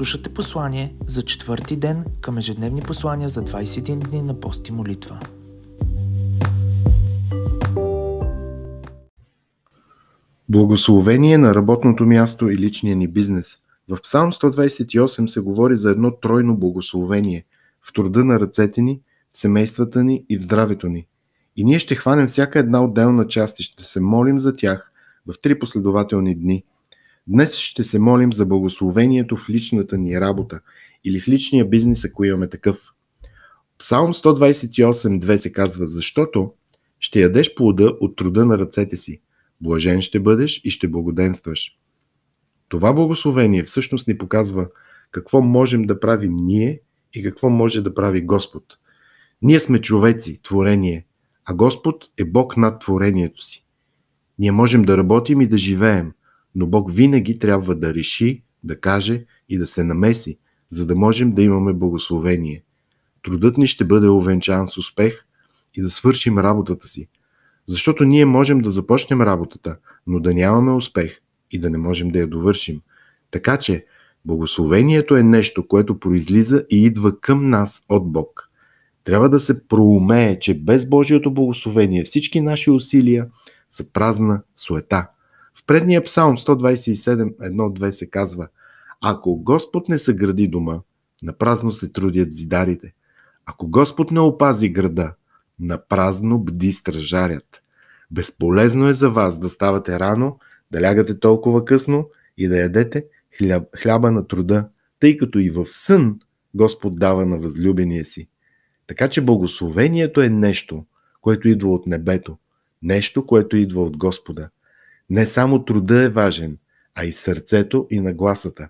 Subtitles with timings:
[0.00, 5.20] Слушате послание за четвърти ден към ежедневни послания за 21 дни на пост и молитва.
[10.48, 13.58] Благословение на работното място и личния ни бизнес.
[13.88, 17.44] В Псалм 128 се говори за едно тройно благословение
[17.82, 19.00] в труда на ръцете ни,
[19.32, 21.06] в семействата ни и в здравето ни.
[21.56, 24.92] И ние ще хванем всяка една отделна част и ще се молим за тях
[25.26, 26.64] в три последователни дни–
[27.26, 30.60] Днес ще се молим за благословението в личната ни работа
[31.04, 32.80] или в личния бизнес, ако имаме такъв.
[33.78, 36.52] Псалм 128.2 се казва, защото
[37.00, 39.20] ще ядеш плода от труда на ръцете си.
[39.60, 41.78] Блажен ще бъдеш и ще благоденстваш.
[42.68, 44.68] Това благословение всъщност ни показва
[45.10, 46.80] какво можем да правим ние
[47.12, 48.64] и какво може да прави Господ.
[49.42, 51.06] Ние сме човеци, творение,
[51.44, 53.64] а Господ е Бог над творението си.
[54.38, 56.12] Ние можем да работим и да живеем,
[56.54, 60.38] но Бог винаги трябва да реши, да каже и да се намеси,
[60.70, 62.62] за да можем да имаме благословение.
[63.22, 65.24] Трудът ни ще бъде овенчан с успех
[65.74, 67.08] и да свършим работата си.
[67.66, 69.76] Защото ние можем да започнем работата,
[70.06, 71.20] но да нямаме успех
[71.50, 72.80] и да не можем да я довършим.
[73.30, 73.86] Така че,
[74.24, 78.50] благословението е нещо, което произлиза и идва към нас от Бог.
[79.04, 83.26] Трябва да се проумее, че без Божието благословение всички наши усилия
[83.70, 85.08] са празна суета–
[85.54, 88.48] в предния псалм 127.1.2 се казва
[89.00, 90.80] Ако Господ не съгради дома,
[91.22, 92.92] на празно се трудят зидарите.
[93.46, 95.14] Ако Господ не опази града,
[95.60, 97.62] на празно бди стражарят.
[98.10, 100.38] Безполезно е за вас да ставате рано,
[100.70, 103.04] да лягате толкова късно и да ядете
[103.38, 104.68] хляб, хляба на труда,
[105.00, 106.20] тъй като и в сън
[106.54, 108.28] Господ дава на възлюбения си.
[108.86, 110.84] Така че благословението е нещо,
[111.20, 112.38] което идва от небето,
[112.82, 114.48] нещо, което идва от Господа–
[115.10, 116.58] не само труда е важен,
[116.94, 118.68] а и сърцето и нагласата.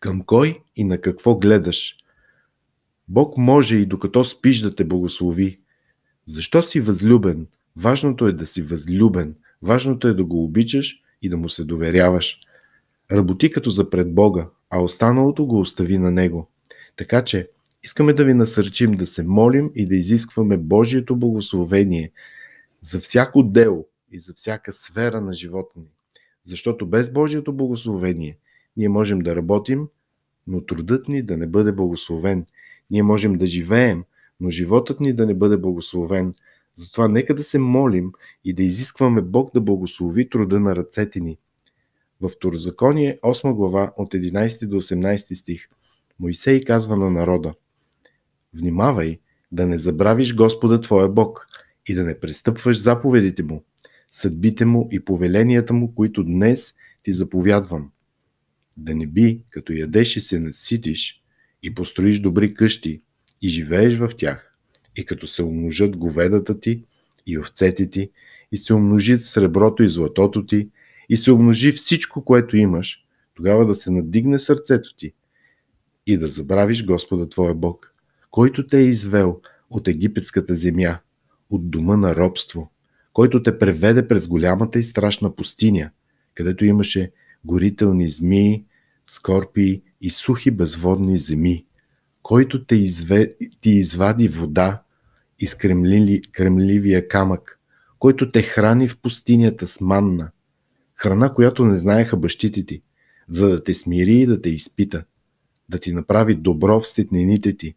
[0.00, 1.96] Към кой и на какво гледаш?
[3.08, 5.60] Бог може и докато спиш да те благослови.
[6.26, 7.46] Защо си възлюбен?
[7.76, 9.34] Важното е да си възлюбен.
[9.62, 12.40] Важното е да го обичаш и да му се доверяваш.
[13.12, 16.50] Работи като за пред Бога, а останалото го остави на Него.
[16.96, 17.48] Така че,
[17.82, 22.12] искаме да ви насърчим да се молим и да изискваме Божието благословение
[22.82, 25.86] за всяко дело, и за всяка сфера на живота ни.
[26.44, 28.38] Защото без Божието благословение
[28.76, 29.88] ние можем да работим,
[30.46, 32.46] но трудът ни да не бъде благословен.
[32.90, 34.04] Ние можем да живеем,
[34.40, 36.34] но животът ни да не бъде благословен.
[36.74, 38.12] Затова нека да се молим
[38.44, 41.38] и да изискваме Бог да благослови труда на ръцете ни.
[42.20, 45.68] В Второзаконие 8 глава от 11 до 18 стих
[46.18, 47.54] Моисей казва на народа
[48.54, 49.18] Внимавай
[49.52, 51.46] да не забравиш Господа Твоя Бог
[51.86, 53.64] и да не престъпваш заповедите му,
[54.10, 57.90] съдбите му и повеленията му, които днес ти заповядвам.
[58.76, 61.22] Да не би, като ядеш и се наситиш
[61.62, 63.02] и построиш добри къщи
[63.42, 64.56] и живееш в тях,
[64.96, 66.84] и като се умножат говедата ти
[67.26, 68.10] и овцете ти,
[68.52, 70.68] и се умножи среброто и златото ти,
[71.08, 73.04] и се умножи всичко, което имаш,
[73.34, 75.12] тогава да се надигне сърцето ти
[76.06, 77.94] и да забравиш Господа Твоя Бог,
[78.30, 79.40] който те е извел
[79.70, 80.98] от египетската земя,
[81.50, 82.70] от дома на робство–
[83.12, 85.90] който те преведе през голямата и страшна пустиня,
[86.34, 87.12] където имаше
[87.44, 88.64] горителни змии,
[89.06, 91.66] скорпии и сухи безводни земи,
[92.22, 94.82] който те изве, ти извади вода
[95.38, 97.60] из кремлили, кремливия камък,
[97.98, 100.30] който те храни в пустинята с манна,
[100.94, 102.82] храна, която не знаеха бащите ти,
[103.28, 105.04] за да те смири и да те изпита,
[105.68, 107.74] да ти направи добро в сетнените ти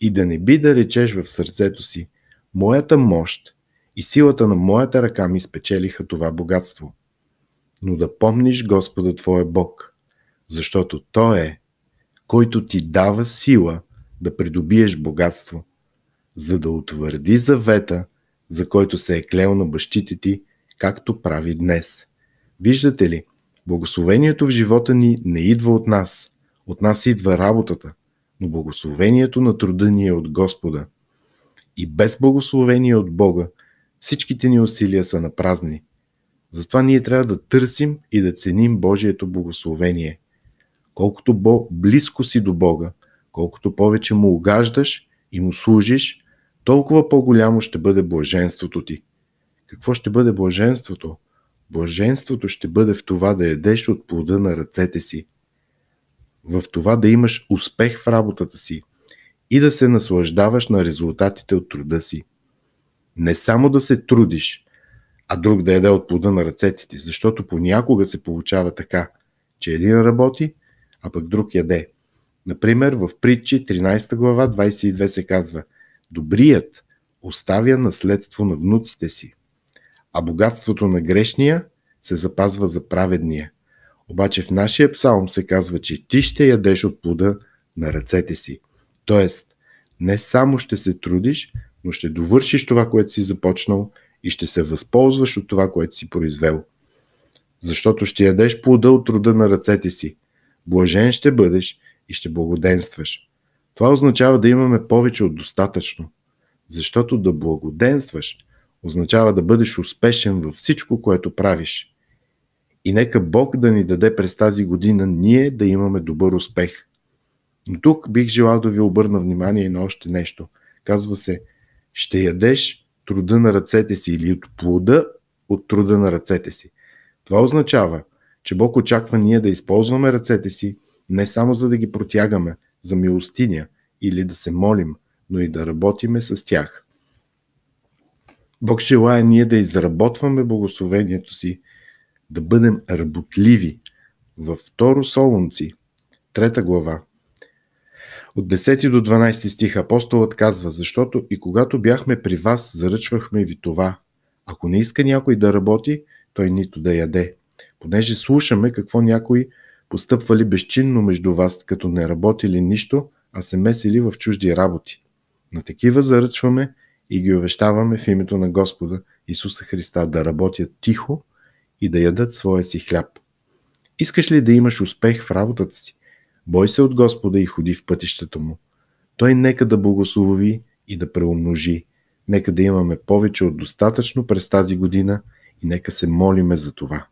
[0.00, 2.08] и да не би да речеш в сърцето си,
[2.54, 3.56] моята мощ
[3.96, 6.94] и силата на моята ръка ми спечелиха това богатство.
[7.82, 9.94] Но да помниш Господа Твоя Бог,
[10.48, 11.60] защото Той е,
[12.26, 13.80] който ти дава сила
[14.20, 15.64] да придобиеш богатство,
[16.34, 18.04] за да утвърди завета,
[18.48, 20.42] за който се е клел на бащите ти,
[20.78, 22.06] както прави днес.
[22.60, 23.24] Виждате ли,
[23.66, 26.30] благословението в живота ни не идва от нас.
[26.66, 27.92] От нас идва работата,
[28.40, 30.86] но благословението на труда ни е от Господа.
[31.76, 33.48] И без благословение от Бога
[34.04, 35.82] всичките ни усилия са на празни.
[36.50, 40.18] Затова ние трябва да търсим и да ценим Божието благословение.
[40.94, 42.92] Колкото близко си до Бога,
[43.32, 46.20] колкото повече му угаждаш и му служиш,
[46.64, 49.02] толкова по-голямо ще бъде блаженството ти.
[49.66, 51.16] Какво ще бъде блаженството?
[51.70, 55.26] Блаженството ще бъде в това да ядеш от плода на ръцете си,
[56.44, 58.82] в това да имаш успех в работата си
[59.50, 62.24] и да се наслаждаваш на резултатите от труда си.
[63.16, 64.64] Не само да се трудиш,
[65.28, 69.10] а друг да яде от плода на ръцете ти, защото понякога се получава така,
[69.58, 70.54] че един работи,
[71.02, 71.88] а пък друг яде.
[72.46, 75.62] Например, в притчи 13 глава 22 се казва
[76.10, 76.84] Добрият
[77.22, 79.34] оставя наследство на внуците си,
[80.12, 81.64] а богатството на грешния
[82.02, 83.50] се запазва за праведния.
[84.08, 87.38] Обаче в нашия псалм се казва, че ти ще ядеш от плода
[87.76, 88.60] на ръцете си.
[89.04, 89.54] Тоест,
[90.00, 91.52] не само ще се трудиш,
[91.84, 93.90] но ще довършиш това, което си започнал
[94.22, 96.64] и ще се възползваш от това, което си произвел.
[97.60, 100.16] Защото ще ядеш плода от труда на ръцете си.
[100.66, 101.78] Блажен ще бъдеш
[102.08, 103.28] и ще благоденстваш.
[103.74, 106.10] Това означава да имаме повече от достатъчно.
[106.70, 108.38] Защото да благоденстваш
[108.82, 111.94] означава да бъдеш успешен във всичко, което правиш.
[112.84, 116.88] И нека Бог да ни даде през тази година ние да имаме добър успех.
[117.68, 120.48] Но тук бих желал да ви обърна внимание на още нещо.
[120.84, 121.40] Казва се,
[121.94, 125.06] ще ядеш труда на ръцете си или от плода
[125.48, 126.70] от труда на ръцете си.
[127.24, 128.02] Това означава,
[128.42, 130.78] че Бог очаква ние да използваме ръцете си
[131.10, 133.66] не само за да ги протягаме за милостиня
[134.00, 134.94] или да се молим,
[135.30, 136.86] но и да работиме с тях.
[138.62, 141.60] Бог желая ние да изработваме благословението си,
[142.30, 143.80] да бъдем работливи.
[144.38, 145.72] Във второ Солунци,
[146.32, 147.02] трета глава,
[148.36, 153.56] от 10 до 12 стих апостолът казва, защото и когато бяхме при вас, заръчвахме ви
[153.60, 153.98] това.
[154.46, 156.02] Ако не иска някой да работи,
[156.32, 157.34] той нито да яде.
[157.80, 159.48] Понеже слушаме какво някои
[159.88, 165.02] постъпвали безчинно между вас, като не работили нищо, а се месили в чужди работи.
[165.52, 166.74] На такива заръчваме
[167.10, 171.24] и ги увещаваме в името на Господа Исуса Христа да работят тихо
[171.80, 173.06] и да ядат своя си хляб.
[173.98, 175.96] Искаш ли да имаш успех в работата си?
[176.46, 178.58] Бой се от Господа и ходи в пътищата му.
[179.16, 181.84] Той нека да благослови и да преумножи.
[182.28, 185.22] Нека да имаме повече от достатъчно през тази година
[185.62, 187.06] и нека се молиме за това.